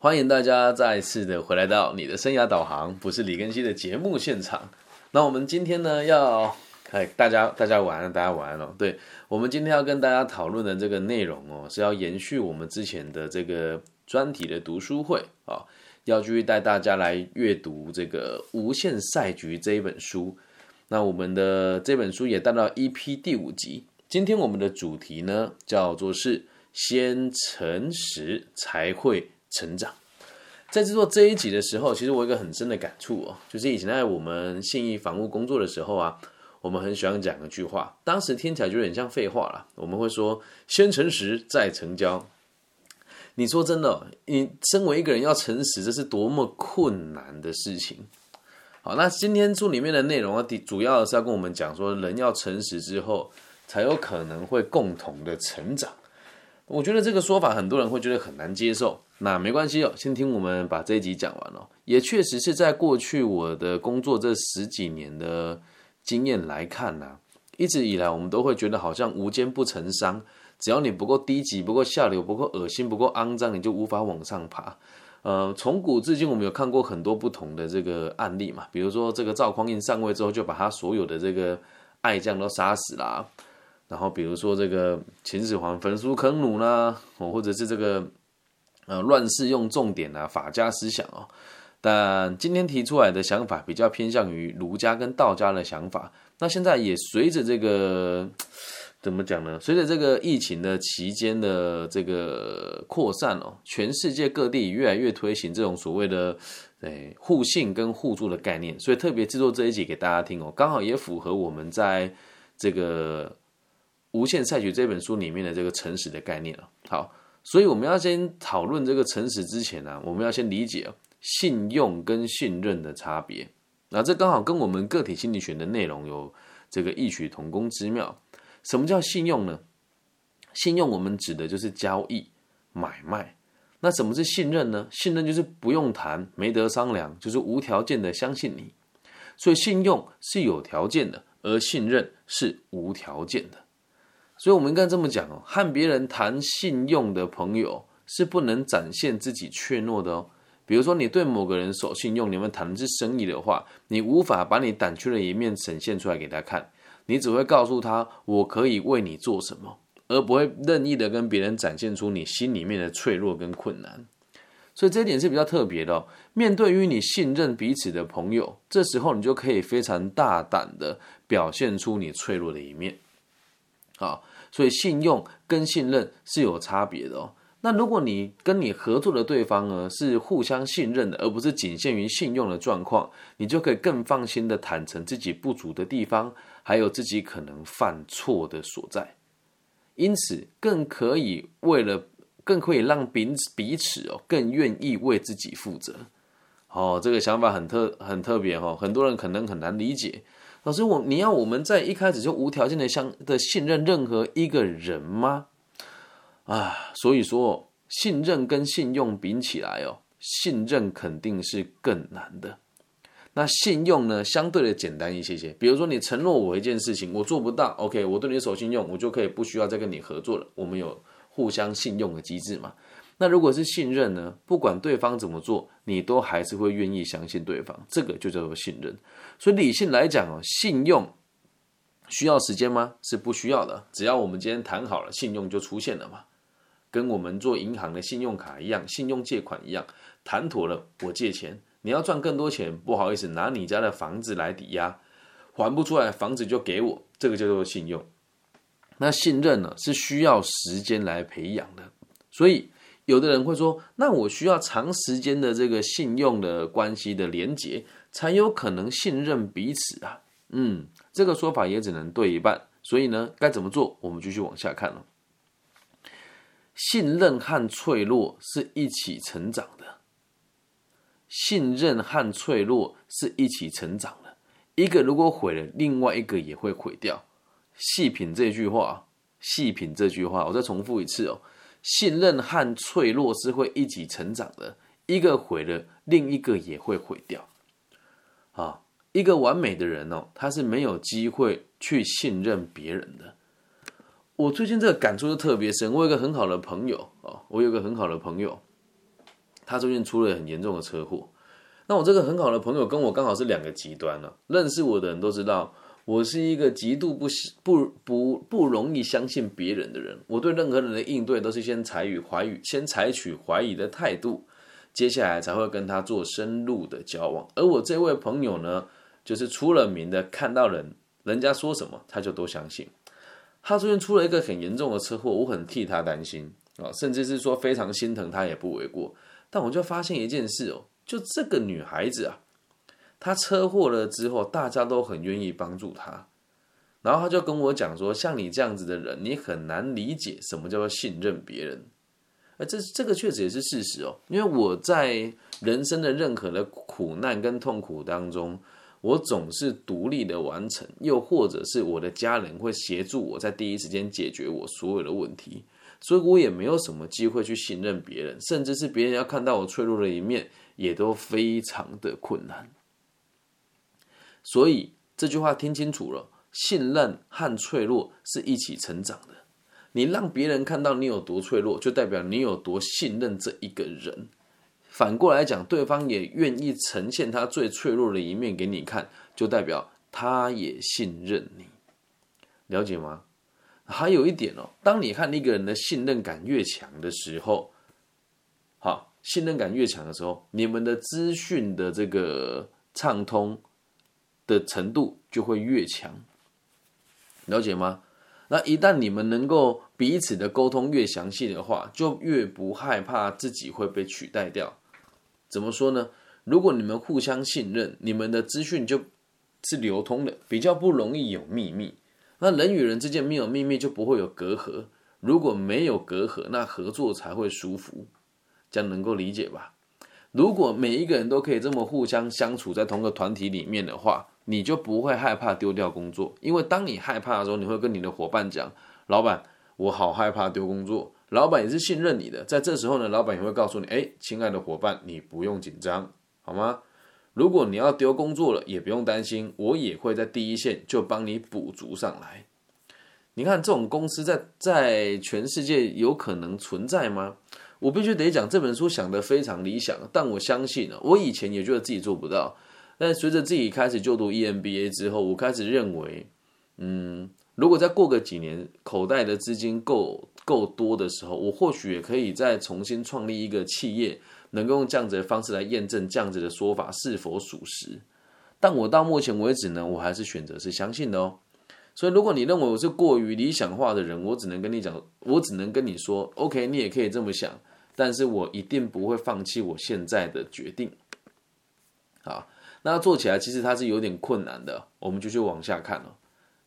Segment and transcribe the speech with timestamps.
[0.00, 4.70] 欢迎大家再次的回来到你的生涯导航，不是李根熙的节目现场。
[5.10, 6.56] 那我们今天呢，要
[6.92, 8.72] 哎，大家大家晚安，大家晚安哦。
[8.78, 15.64] 对我们今天要跟大家讨论的这个内容哦，是要延续我们之前的这个专题的读书会啊，
[16.04, 20.36] 要继续带大家来阅读这个《无限赛局》这一本书。
[20.86, 23.86] 那我们的这本书也带到 EP 第五集。
[24.08, 29.32] 今天我们的主题呢，叫做是先诚实才会。
[29.50, 29.92] 成长，
[30.70, 36.18] 在制作这一集的时候，其实我有一个很深的感触哦，就是以前在我们信义房屋工作的时候啊，
[36.60, 39.66] 我们很喜欢讲一句话，当时听起来就有点像废话了。
[39.74, 42.28] 我们会说“先诚实再成交”。
[43.36, 48.06] 你说真的，你身为一个人要诚实，这是多么困难的事情。
[48.82, 53.30] 好，那今天书里面的内容啊，主主要是要跟我们讲说，人要诚实之后，
[53.66, 55.92] 才有可能会共同的成长。
[56.68, 61.66] 我觉得这个说法很多人会觉得很难接受，那没关系哦，先听我们把这一集讲完哦。
[61.86, 65.58] 也确实是在过去我的工作这十几年的
[66.04, 67.16] 经验来看呢，
[67.56, 70.20] 一直以来我们都会觉得好像无奸不成商，
[70.58, 74.76] 只要你不够低级、不够下流、不够恶心、不够肮脏，你就无法往上爬。
[75.22, 81.58] 呃，从古至今，我们有看过很多不同的这个案例嘛，比如说这个赵匡胤上位之后，就把他所有的这个
[82.02, 83.26] 爱将都杀死了。
[83.88, 88.06] 然后比如说这个秦始皇焚书坑儒呢，哦，或者是这个
[88.86, 91.26] 呃乱世用重典啊，法家思想哦。
[91.80, 96.12] 但今天提出来的想法比较偏向于儒家跟道家的想法。
[96.40, 98.28] 那现在也随着这个
[99.00, 99.58] 怎么讲呢？
[99.58, 106.36] 随着这个疫情的期间的这个扩散哦，全世界各地越来越推行这种所谓的
[106.80, 108.78] 诶互信跟互助的概念。
[108.78, 112.12] 所以特别制作这一集给大家听哦，刚好也符合我们在
[112.58, 113.34] 这个。
[114.12, 116.68] 无限赛局这本书里面的这个诚实的概念了。
[116.88, 123.48] 好，所以我们要先讨论这个诚实之前呢，我们要先理解信用跟信任的差别。
[123.90, 126.32] 那这刚好跟我们个体心理学的内容有
[126.70, 128.20] 这个异曲同工之妙。
[128.64, 129.60] 什么叫信用呢？
[130.52, 132.28] 信用我们指的就是交易
[132.72, 133.36] 买卖。
[133.80, 134.88] 那什么是信任呢？
[134.90, 138.74] 信任就是不用谈，没得商量，就是无条件的相信你。
[139.36, 143.64] 所以信用是有条件的，而信任是无条件的。
[144.38, 150.30] 所以，我们应该这么讲哦，和别人谈信用的朋友是不能展现自己怯懦的哦。
[150.64, 156.70] 比如说，你对某个人守信用，你们谈的是生意的话，你无法把你胆怯的一面呈现出来给他看，
[157.06, 164.06] 你只会告诉他我可以为你做什么，而不会任意的跟别人展现出你心里面的脆弱跟困难。
[164.74, 166.06] 所以，这一点是比较特别的哦。
[166.34, 172.96] 面对于你信任彼此的朋友，这时候你就可以非常大胆的表现出你脆弱的一面。
[173.98, 174.20] 啊，
[174.50, 177.32] 所以信用跟信任是有差别的哦。
[177.60, 186.32] 那如果你跟你合作的对方呢是互相信任的，而不是仅限于信用的状况，你就可以更放心的坦诚自己不足的地方，
[186.62, 189.16] 还有自己可能犯错的所在。
[189.96, 192.06] 因此，更可以为了，
[192.44, 195.92] 更可以让彼此彼此哦更愿意为自己负责。
[196.68, 200.22] 哦，这个想法很特很特别哦，很多人可能很难理解。
[200.68, 205.46] 老师，我你要我们在一开始就无条件的相的信任任何一个人吗？
[206.44, 212.58] 啊，所以说信任跟信用比起来哦，信任肯定是更难的。
[213.32, 215.54] 那信用呢，相对的简单一些些。
[215.54, 220.46] 比如说你承诺我一件事情，我做不到，OK，我对你守信用，我就可以不需要再跟你合作了。
[220.54, 222.74] 我们有互相信用的机制嘛？
[223.16, 224.34] 那如果是信任呢？
[224.44, 228.94] 不管对方怎么做，你都还是会愿意相信对方，这个就叫做信任。
[229.38, 231.14] 所以理性来讲哦，信用
[232.08, 232.94] 需要时间吗？
[233.02, 233.86] 是不需要的。
[233.92, 236.24] 只要我们今天谈好了，信用就出现了嘛。
[236.90, 239.86] 跟我们做银行的信用卡一样，信用借款一样，
[240.24, 244.98] 谈妥了，我借钱，你要赚更多钱，不好意思，拿你家的房子来抵押，
[245.52, 248.04] 还不出来，房子就给我，这个叫做信用。
[248.96, 251.92] 那信任呢，是需要时间来培养的，
[252.30, 252.70] 所以。
[253.04, 262.68] 有的人会说：“那我需要长时间的这个信用的关系的连结，才有可能信任彼此啊。”嗯，这个说法也只能对一半。
[262.82, 263.98] 所以呢，该怎么做？
[264.00, 265.04] 我们继续往下看了。
[266.74, 269.98] 信任和脆弱是一起成长的。
[271.28, 274.36] 信任和脆弱是一起成长的。
[274.76, 277.24] 一个如果毁了，另外一个也会毁掉。
[277.76, 279.06] 细品这句话，
[279.40, 281.42] 细品这句话，我再重复一次哦。
[281.82, 287.46] 信任和脆弱是会一起成长的，一个毁了，另一个也会毁掉。
[288.58, 288.80] 啊，
[289.12, 293.34] 一个完美的人哦，他是没有机会去信任别人的。
[294.34, 295.92] 我最近这个感触就特别深。
[295.92, 298.58] 我有个很好的朋友哦，我有个很好的朋友，
[299.64, 301.28] 他最近出了很严重的车祸。
[301.86, 304.36] 那我这个很好的朋友跟我刚好是两个极端了。
[304.48, 305.72] 认识我的人都知道，
[306.04, 307.28] 我是一个极度不
[307.62, 310.18] 不不不容易相信别人的人。
[310.26, 314.47] 我对任何人的应对都是先采取怀疑，先采取怀疑的态度，
[314.98, 317.46] 接下来才会跟他做深入的交往。
[317.54, 318.84] 而我这位朋友呢，
[319.24, 320.92] 就是出了名的，看到人
[321.22, 322.88] 人家说什么他就都相信。
[323.62, 329.14] 他最近出了一个很严重的车祸，我很替他担心啊，甚至是说非常心疼他也不为过。
[329.50, 330.86] 但我就发现一件事哦。
[331.06, 332.40] 就这个女孩子啊，
[333.20, 336.26] 她车祸了之后，大家都很愿意帮助她。
[337.02, 341.86] 然后她就跟我讲说：“像你这样子的人，你很难理解什么叫做信任别人。”
[342.58, 344.14] 而这这个确实也是事实哦。
[344.28, 345.32] 因为我在
[345.62, 348.60] 人生的任何的苦难跟痛苦当中，
[349.00, 355.64] 我总是独立的完成，又或者是我的家人会协助我在第一时间解决我所有的问题，
[356.02, 360.50] 所以我也没有什么机会去信任别人，甚至是别人要看到我脆弱的一面。
[360.78, 362.70] 也都非常的困难，
[364.44, 369.34] 所以这句话听清楚了，信任和脆弱是一起成长的。
[369.92, 374.28] 你让别人看到你有多脆弱，就代表你有多信任这一个人。
[374.88, 381.66] 反过来讲，对方也愿意呈现他最脆弱的一面给你看，就代表他也信任你。
[382.66, 383.22] 了解吗？
[383.84, 387.72] 还有一点哦，当你看一个人的信任感越强的时候，
[388.78, 389.06] 好。
[389.20, 393.60] 信任感越强的时候，你们的资讯的这个畅通
[394.46, 396.24] 的程度就会越强，
[397.46, 398.00] 了解吗？
[398.48, 404.78] 那一旦你们能够彼此的沟通越详细的话，就越不害怕自己会被取代掉。
[405.48, 406.08] 怎么说呢？
[406.44, 409.02] 如果你们互相信任，你们的资讯就
[409.64, 411.94] 是流通的，比较不容易有秘密。
[412.38, 414.84] 那人与人之间没有秘密，就不会有隔阂。
[415.20, 418.06] 如果没有隔阂，那合作才会舒服。
[418.70, 419.74] 这样能够理解吧？
[420.30, 426.34] 如果每一个人都可以这么互相相处在同个团体里面的话，你就不会害怕丢掉工作。
[426.40, 428.72] 因为当你害怕的时候，你会跟你的伙伴讲
[429.06, 429.42] ：“老板，
[429.76, 436.10] 我好害怕丢工作。”老板也是信任你的，在这时候呢，老板也会告诉你：“哎，亲爱的伙伴，你不用紧张，
[436.40, 436.80] 好吗？
[437.34, 442.46] 如果你要丢工作了，也不用担心，我也会在第一线就帮你补足上来。”
[443.34, 447.36] 你看，这种公司在在全世界有可能存在吗？
[447.80, 452.56] 我必须得讲，这本书想的非常理想，但我相信呢，我以前也觉得自己做不到，
[452.98, 456.26] 但随着自己开始就读 EMBA 之后，我开始认为，
[456.76, 468.00] 嗯，如果再过个几年，口袋的资金够够多的时候，我或许也可以再重新创立一个企业，能够用这样子的方式来验证这样子的说法是否属实。
[468.60, 471.38] 但我到目前为止呢，我还是选择是相信的哦。
[471.94, 477.60] 所以，如果你认为我是过于理想化的人，我只能跟你讲，我只能跟你说，OK，你也可以这么想，
[477.94, 480.90] 但是我一定不会放弃我现在的决定。
[482.22, 482.48] 好，
[482.82, 486.16] 那做起来其实它是有点困难的，我们就去往下看了。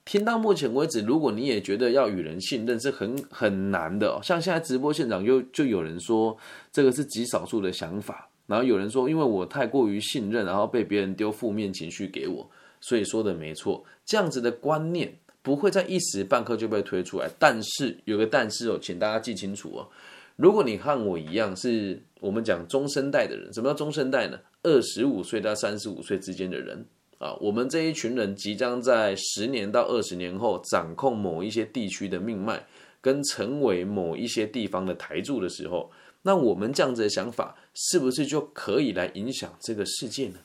[0.04, 6.36] 听到目前为止，如果你也觉得要与人信任是很很难的哦，像现在直播现场就就有人说
[6.72, 12.50] 这个是极少数的想法，然后有人说因为我太过于信任，然后被别人丢负面情绪给我，
[12.80, 15.14] 所以说的没错，这样子的观念。
[15.44, 19.90] 不会在一时半刻就被推出来，但是有个但是哦，请大家记清楚哦。
[20.36, 24.38] 如果你和我一样是我们讲中生代的人，什么叫中生代呢？
[24.64, 26.86] 二十五岁到三十五岁之间的人
[27.18, 32.66] 啊，我们这一群人即将在十年到二十年后掌控某一些地区的命脉，
[33.00, 35.92] 跟成为某一些地方的台柱的时候，
[36.24, 40.40] 那我们这样子的想法是不是就可以来影响这个世界呢？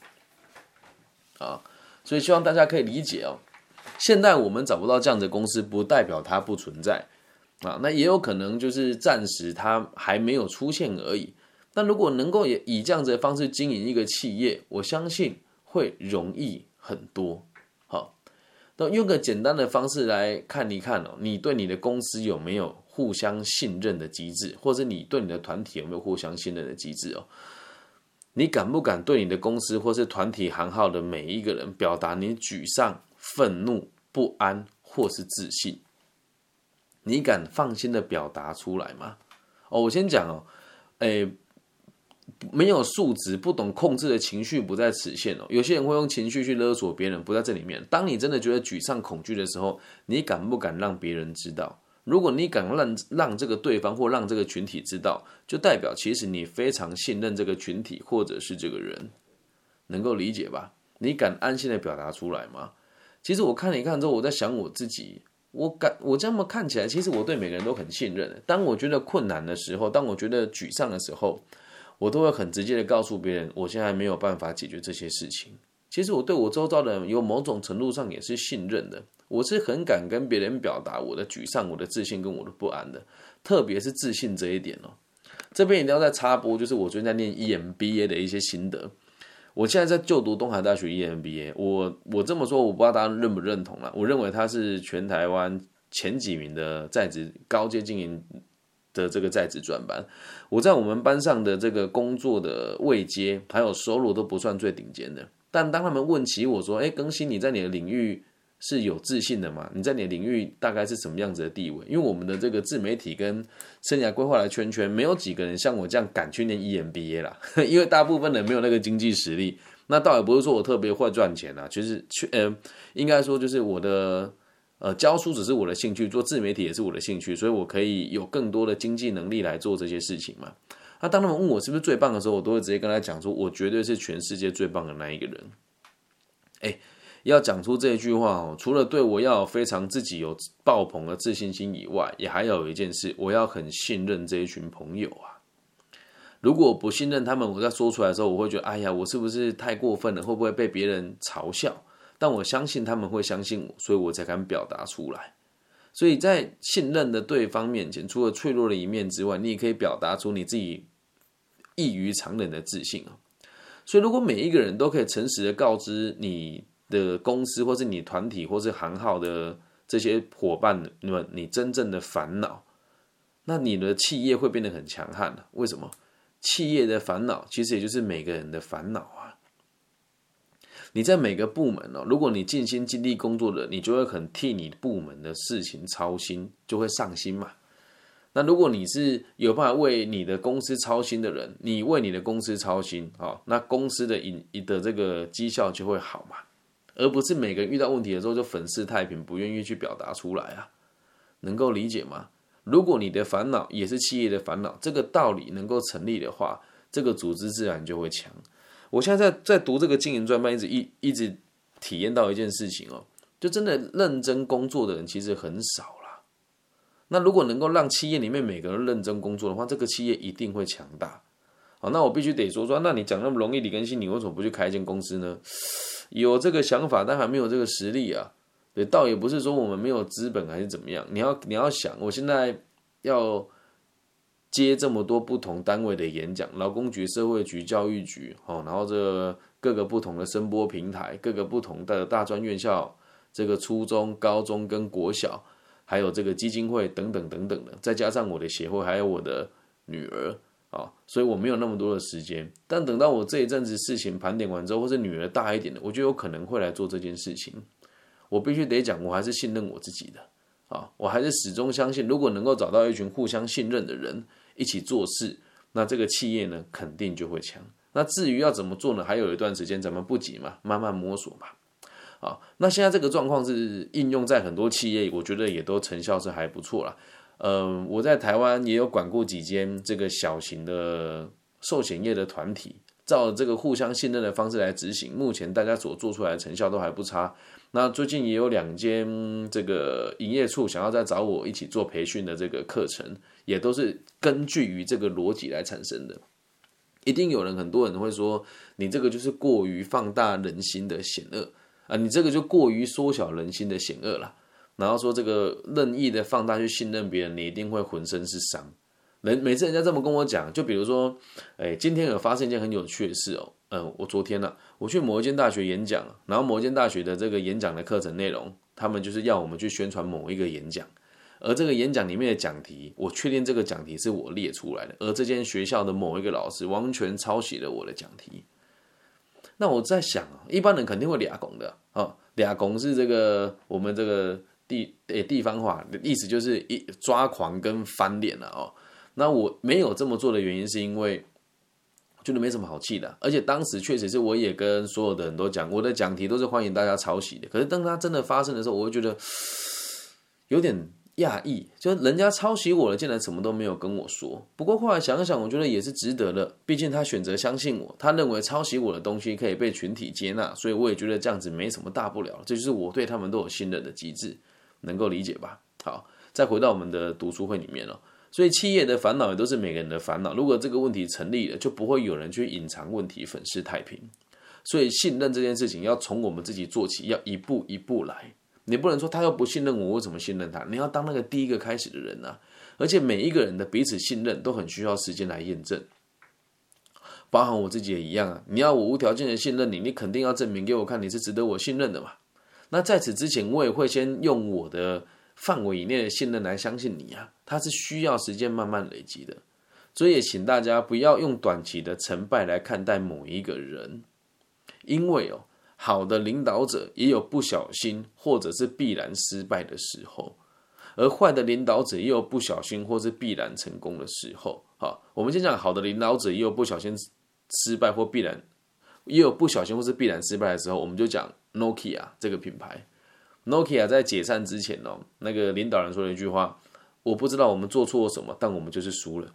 [1.39, 1.63] 啊，
[2.05, 3.39] 所以希望大家可以理解哦。
[3.99, 7.07] 现在我们找不到这样的公司，不代表它不存在
[7.61, 7.79] 啊。
[7.83, 11.33] 那也有可能就是暂时它还没有出现而已。
[11.77, 17.47] 那如果能够以以这样子的方式经营一个企业，我相信会容易很多。
[17.87, 18.19] 好，
[18.79, 27.29] 那用个简单的方式来看一看哦，你对你的公司有没有互相信任的机制，或者你对你的团体有没有互相信任的机制哦？
[28.33, 33.03] 你敢不敢对你的公司或是团体行号的每一个人表达你沮丧？
[33.19, 35.81] 愤怒、不安或是自信，
[37.03, 39.19] 你敢放心的表达出来吗？
[39.69, 40.47] 哦，我先讲哦，
[41.01, 41.29] 诶，
[42.53, 45.47] 没有素质、不懂控制的情绪不在此限哦。
[45.49, 47.85] 有些人会用情绪去勒索别人，不在这里面。
[47.89, 51.81] 当你真的觉得沮丧、恐惧的时候，你敢不敢让别人知道？
[52.05, 59.11] 如果你敢让让这个对方或让这个群体知道，就代表其实你非常信任这个群体或者是这个人，
[59.89, 60.73] 能够理解吧？
[60.99, 62.73] 你敢安心的表达出来吗？
[63.23, 68.41] 其实我看了一看之后，我在想我自己，我感我这么看起来，其实我对每个人都很信任。
[68.47, 71.43] 当我觉得困难的时候，当我觉得沮丧的时候，
[71.99, 75.53] 我都会很直接的告诉别人，我现在没有办法解决这些事情。
[75.89, 83.07] 其实我对我周遭的人有某种程度上也是信任的，我是很敢跟别人表达我的沮丧、我的自信跟我的不安的，
[83.43, 84.91] 特别是自信这一点哦。
[85.53, 88.91] 这边一定要再插播，就是我最近在念 EMBA 的一些心得。
[89.55, 93.91] 我现在在就读东海大学 EMBA，我我这么说，我不知道大家认不认同了。
[93.97, 95.59] 我认为它是全台湾
[95.91, 98.23] 前几名的在职高阶经营
[99.03, 100.05] 的这个在职专班。
[100.49, 105.29] 我在我们班上的这个工作的位阶还有收入都不算最顶尖的。
[105.51, 108.23] 但当他们问起我说：“哎，更新你在你的领域
[108.61, 109.71] 是有自信的吗？
[109.75, 113.45] 你在你的领域大概是什么样子的地位？”因为我们的这个自媒体跟
[113.83, 117.39] 生涯规划的圈圈，没有几个人像我这样敢去念 EMBA 啦。
[117.69, 119.59] 因为大部分人没有那个经济实力。
[119.89, 122.53] 那倒也不是说我特别会赚钱啊，其实去呃，
[122.95, 124.31] 应该说就是我的
[124.79, 130.53] 呃教书只是我的兴趣，做自媒体也是我的兴趣，所以我可以有更多的经济能力来做这些事情嘛。
[131.01, 135.45] 那当他们问我是不是最棒的时候，我都会直接跟他讲说，我绝对是全世界最棒的那一个人。
[136.61, 136.79] 哎，
[137.25, 145.37] 要讲出这句话哦，除了对我要非常自己有爆棚的自信心以外，也还有一件事，我要很信任这一群朋友啊。
[146.41, 150.23] 如果不信任他们，我在说出来的时候，我会觉得，哎呀，我是不是太过分了？
[150.23, 151.83] 会不会被别人嘲笑？
[152.19, 155.35] 但我相信他们会相信我，所以我才敢表达出来。
[155.93, 160.87] 所以在信任的对方面前，除了脆弱的一面之外，你也可以表达出你自己
[161.75, 163.17] 异于常人的自信啊。
[163.87, 169.59] 所以，如果每一个人都可以诚实的告知你的公司，或是你团体，或是行号的
[169.89, 172.65] 这些伙伴们，你真正的烦恼，
[173.45, 175.47] 那你的企业会变得很强悍了。
[175.53, 175.91] 为什么？
[176.43, 179.26] 企业的烦恼其实也就是每个人的烦恼啊。
[180.97, 187.53] 你在每个部门哦，如果你尽心尽力工作的，你就会很替你部门的事情操心，就会上心嘛。
[188.33, 196.37] 那如果你是有办法为你的公司操心的人，你为你的公司操心啊，那公司的营的这个绩效就会好嘛，
[196.95, 200.67] 而不是每个人遇到问题的时候就粉饰太平，不愿意去表达出来啊，
[201.41, 202.31] 能够理解吗？
[202.65, 206.59] 如果你的烦恼也是企业的烦恼，这个道理能够成立的话，
[206.91, 208.33] 这个组织自然就会强。
[208.97, 211.37] 我现在在在读这个经营专班，一直一一直
[211.81, 213.05] 体验到一件事情哦，
[213.39, 216.23] 就真的认真工作的人其实很少啦。
[217.09, 221.21] 那如果能够让企业里面每个人认真工作的话，这个企业一定会强大。
[221.79, 225.39] 好，那我必须得说说，那你讲那么容易，李根新，你为什么不去开一间公司呢？
[226.09, 228.33] 有这个想法，但还没有这个实力啊。
[228.73, 231.07] 对，倒也不是说我们没有资本还是怎么样。
[231.11, 232.59] 你要你要想，我现在
[233.03, 233.47] 要。
[234.65, 242.97] 接这么多不同单位的演讲，劳工局、社会局、教育局，哦，然后这各个不同的声波平台，各个不同的大专院校，
[243.33, 245.45] 这个初中、高中跟国小，
[245.85, 249.51] 还有这个基金会等等等等的，再加上我的协会，还有我的
[249.87, 250.39] 女儿，
[250.71, 252.51] 啊，所以我没有那么多的时间。
[252.67, 257.55] 但等到我这一阵子事情盘点完之后，或者女儿大一点的，我就有可能会来做这件事情。
[258.29, 260.21] 我必须得讲，我还是信任我自己的，
[260.69, 264.25] 啊，我还是始终相信，如果能够找到一群互相信任的人。
[264.57, 265.39] 一起做事，
[265.73, 267.63] 那这个企业呢，肯定就会强。
[267.93, 269.05] 那至于要怎么做呢？
[269.05, 271.47] 还有一段时间，咱们不急嘛，慢慢摸索嘛。
[272.21, 276.97] 啊，那现在这个状况是应用在很多企业，我觉得也都成效是还不错啦。
[277.39, 287.33] 嗯，我在台湾也有管过几间这个小型的寿险业的团体，照这个互相信任的方式来执行，目前大家所做出来的成效都还不差。
[287.71, 293.17] 那最近也有两间这个营业处想要再找我一起做培训的这个课程。
[293.47, 296.21] 也都是根据于这个逻辑来产生的，
[297.05, 298.45] 一定有人很多人会说，
[298.75, 301.53] 你这个就是过于放大人心的险恶
[301.87, 304.35] 啊，你这个就过于缩小人心的险恶了。
[304.75, 308.73] 然后说这个任意的放大去信任别人，你一定会浑身是伤。
[309.23, 311.17] 人每次人家这么跟我讲，就比如说，
[311.57, 320.87] 哎，今天有发生一件很有趣的事哦，嗯，我昨天呢，我去某一间大学演讲，然后某一间大学的这个演讲的课程内容，他们就是要我们去宣传某一个演讲。
[321.39, 328.45] 而这个演讲里面的讲题，我确定这个讲题是我列出来的，而这间学校的某一个老师完全抄袭了我的讲题。
[329.59, 338.73] 那我在想啊，一般人肯定会俩拱的啊，俩拱是这个我们这个地诶地方话的意思，就是一抓狂跟翻脸了哦。
[339.17, 341.25] 那我没有这么做的原因，是因为
[342.25, 347.49] 觉得没什么好气的，而且当时确实是我也跟所有的人都讲，我的讲题都是欢迎大家抄袭的。
[347.49, 349.17] 可是当它真的发生的时候，我会觉得
[350.49, 350.89] 有点。
[351.17, 354.47] 讶异，就人家抄袭我了，竟然什么都没有跟我说。
[354.55, 356.55] 不过后来想想，我觉得也是值得的。
[356.67, 362.43] 毕竟他选择相信我，他认为抄袭我的东西可以被群体接纳，所以我也觉得这样子没什么大不了。
[362.45, 364.37] 这就是我对他们都有信任的机制，
[364.83, 365.59] 能够理解吧？
[365.83, 367.99] 好，再回到我们的读书会里面了。
[368.31, 370.35] 所以企业的烦恼也都是每个人的烦恼。
[370.35, 373.99] 如果这个问题成立了，就不会有人去隐藏问题、粉饰太平。
[374.65, 378.35] 所以信任这件事情要从我们自己做起，要一步一步来。
[378.65, 380.67] 你不能说他又不信任我，我怎么信任他？
[380.69, 382.41] 你要当那个第一个开始的人啊！
[382.79, 385.81] 而且每一个人的彼此信任都很需要时间来验证，
[387.31, 388.43] 包含我自己也一样啊！
[388.49, 392.15] 你要我无条件的信任你，你肯定要证明给我看你是值得我信任的嘛？
[392.71, 395.07] 那在此之前，我也会先用我的
[395.37, 397.33] 范围以内的信任来相信你啊！
[397.47, 399.37] 它是需要时间慢慢累积的，
[399.95, 404.03] 所以也请大家不要用短期的成败来看待某一个人，
[404.85, 405.45] 因为哦。
[405.79, 410.35] 好的领导者也有不小心或者是必然失败的时候，
[410.95, 414.65] 而坏的领导者也有不小心或是必然成功的时候。
[414.79, 416.97] 好，我们先讲好的领导者也有不小心
[417.51, 418.43] 失败或必然，
[419.05, 420.81] 也有不小心或是必然失败的时候。
[420.81, 422.87] 我们就讲 Nokia 这个品牌
[423.47, 426.61] ，Nokia 在解散之前哦，那个领导人说了一句话
[427.03, 429.33] ：“我不知道我们做错了什么，但我们就是输了。”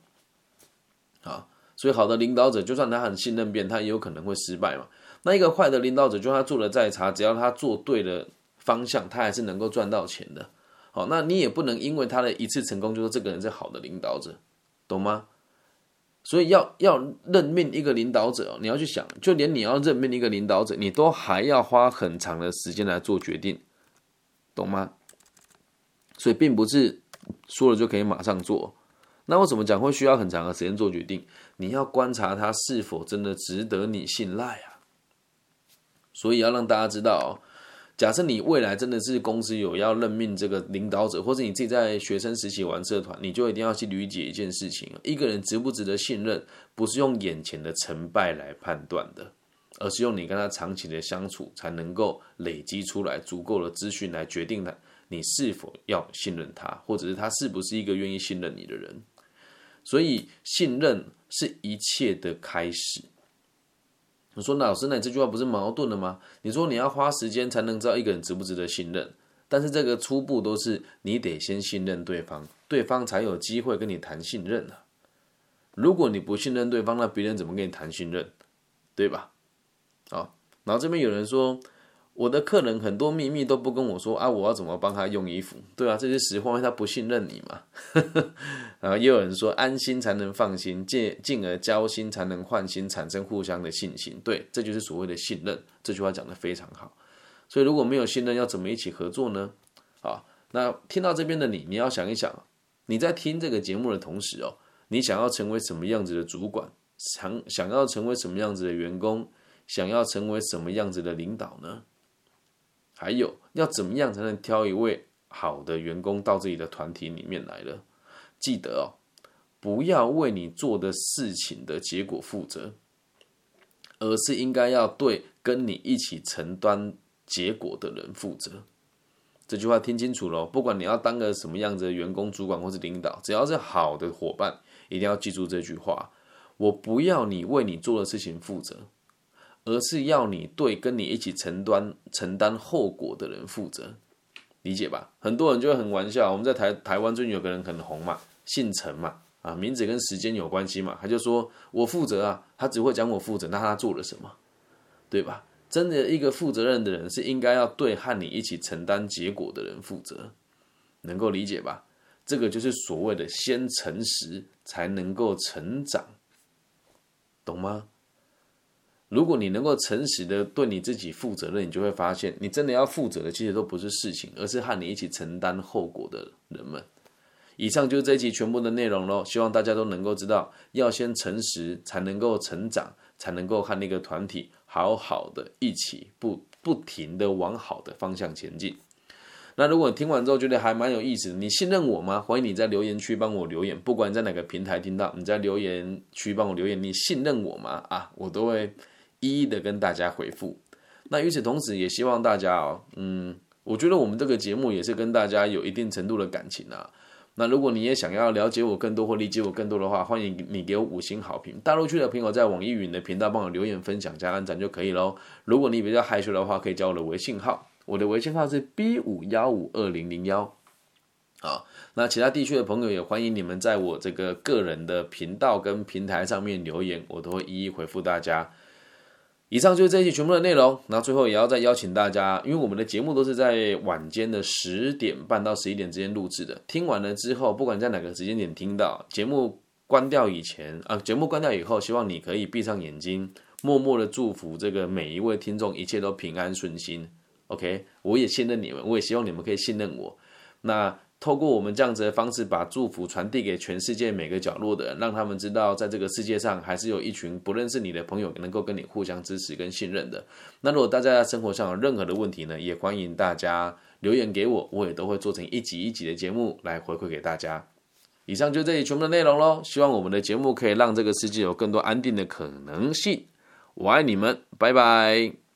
[1.24, 4.88] 啊，所以好的领导者就算他很信任别人，他也有可能会失败嘛。
[5.24, 8.28] 那一个坏的领导者，就算他做的再差，只要他做对了
[8.58, 10.50] 方向，他还是能够赚到钱的。
[10.92, 14.36] 好，那你也不能因为他的一次成功，就说这个人是好的领导者，
[14.88, 15.28] 懂吗？
[16.24, 23.60] 所以要要任命一个领导者，你要去想，就连你要任命一个领导者，你都还要花很长的时间来做决定，
[24.56, 24.94] 懂吗？
[26.18, 27.02] 所以并不是
[27.48, 28.76] 说了就可以马上做。
[29.26, 31.26] 那我怎么讲会需要很长的时间做决定？
[31.58, 34.82] 你要观察他是否真的值得你信赖啊。
[36.14, 37.40] 所以要让大家知道，
[37.98, 46.44] 假设你未来真的是公司有要任命这个领导者，或者你自己在学生时期玩社团，你就一定要去理解一件事情：一个人值不值得信任，
[46.76, 49.32] 不是用眼前的成败来判断的，
[49.82, 54.74] 而是用你跟他长期的相处，才能够累积出来足够的资讯来决定他
[55.10, 59.02] 你是否要信任他，或者是他是不是一个愿意信任你的人。
[59.84, 63.02] 所以，信任是一切的开始。
[64.36, 66.20] 你说老师，那这句话不是矛盾的吗？
[66.44, 69.12] 你说你要花时间才能知道一个人值不值得信任，
[69.50, 74.76] 但是这个初步都是你得先信任对方，对方才有机会跟你谈信任呢。
[75.74, 78.32] 如果你不信任对方，那别人怎么跟你谈信任？
[78.94, 79.32] 对吧？
[80.12, 80.30] 啊，
[80.64, 81.60] 然后这边有人说。
[82.14, 85.56] 我的客人很多秘密都不跟我说啊，我要怎么帮他用衣服？
[85.78, 87.62] 对啊，这是实话，他不信任你嘛。
[88.82, 94.20] 然后也有人说，安心才能放心，进进而交心才能换心，产生互相的信心。
[94.26, 95.58] 对，这就是所谓的信任。
[95.82, 96.94] 这句话讲的非常好。
[97.48, 99.52] 所以如果没有信任，要怎么一起合作呢？
[100.02, 100.22] 啊，
[100.52, 102.44] 那听到这边的你，你要想一想，
[102.88, 104.58] 你在听这个节目的同时哦，
[104.90, 106.70] 你想要成为什么样子的主管？
[106.98, 109.32] 想想要成为什么样子的员工？
[109.74, 111.84] 想要成为什么样子的领导呢？
[112.98, 117.82] 还有要怎么样才能挑一位好的员工到自己的团体里面来了？
[118.38, 119.00] 记得哦，
[119.62, 122.74] 不要为你做的事情的结果负责，
[124.00, 126.94] 而是应该要对跟你一起承担
[127.26, 128.64] 结果的人负责。
[129.48, 136.12] 这句话听清楚了，不管你要当个什么样子的员工、主管或是领导，只要是好的伙伴，一定要记住这句话：
[136.58, 138.76] 我不要你为你做的事情负责。
[139.64, 143.94] 而是要你对跟你一起承担承担后果的人负责，
[144.64, 145.12] 理解吧？
[145.20, 146.32] 很多人就会很玩笑。
[146.32, 154.32] 我们在台台湾最近有个人很红嘛，姓陈嘛，啊，名字跟时间有关系嘛，他就说我负责啊，他只会讲我负责，那他做了什么，
[155.10, 155.46] 对吧？
[155.70, 160.32] 真的一个负责任的人是应该要对和你一起承担结果的人负责，
[161.02, 161.86] 能够理解吧？
[162.26, 166.06] 这个就是所谓的先诚实才能够成长，
[167.46, 167.88] 懂吗？
[169.12, 176.82] 如果你能够诚实的对你自己负责任，你就会发现，你真的要负责的其实都不是事情，而是和你一起承担后果的人们。
[177.58, 188.78] 以上就是这一集全部的内容喽，希望大家都能够知道，要先诚实，才能够成长，才能够和那个团体好好的一起不不停的往好的方向前进。
[189.56, 192.22] 那如果听完之后觉得还蛮有意思，你信任我吗？
[192.22, 197.84] 欢迎你在留言区帮我留言，不管你在哪个平台听到，你在留言区帮我留言，你信任我吗？
[197.90, 198.74] 啊，我都会。
[199.22, 200.60] 一一的跟大家回复。
[201.10, 206.90] 那与此同时，也希望大家哦，嗯，我觉得我们这个节目也是跟大家有一定程度的感情啊。
[207.36, 211.60] 那如果你也想要了解我更多或理解我更多的话，欢迎你给我五星好评。
[211.64, 215.16] 大陆区的朋友在网易云的频道帮我留言分享加按赞就可以喽。
[215.46, 220.54] 如果你比较害羞的话，可以加我的微信号，我的微信号是 B 五幺五二零零幺。
[221.40, 228.52] 好，那其他地区的朋友也欢迎你们在我这个个人的频道跟平台上面留言，我都会一一回复大家。
[229.52, 230.80] 以上就是这一期全部的内容。
[230.88, 236.62] 那最后也要再邀请大家，因为我们的节目都是在晚间的十点半到十一点之间录制的。
[236.68, 243.30] 听完了之后，不管在哪个时间点听到节目关掉以前啊，节目关掉以后，希望你可以闭上眼睛，
[243.62, 247.06] 默默的祝福这个每一位听众，一切都平安顺心。
[247.48, 250.18] OK，我也信任你们，我也希望你们可以信任我。
[250.62, 250.98] 那。
[251.22, 260.26] 透过我们这样子的方式，把祝福传递给全世界每个角落的人，让他们知道，在这个世界上还是有一群不认识你的朋友，能够跟你互相支持跟信任的。
[260.62, 267.64] 那如果大家在生活上有任何的问题呢，也欢迎大家留言给我，我也都会做成一集一集的节目来回馈给大家。
[268.26, 273.26] 以上就这里全部的内容喽，希望我们的节目可以让这个世界有更多安定的可能性。
[273.76, 275.51] 我爱你们，拜拜。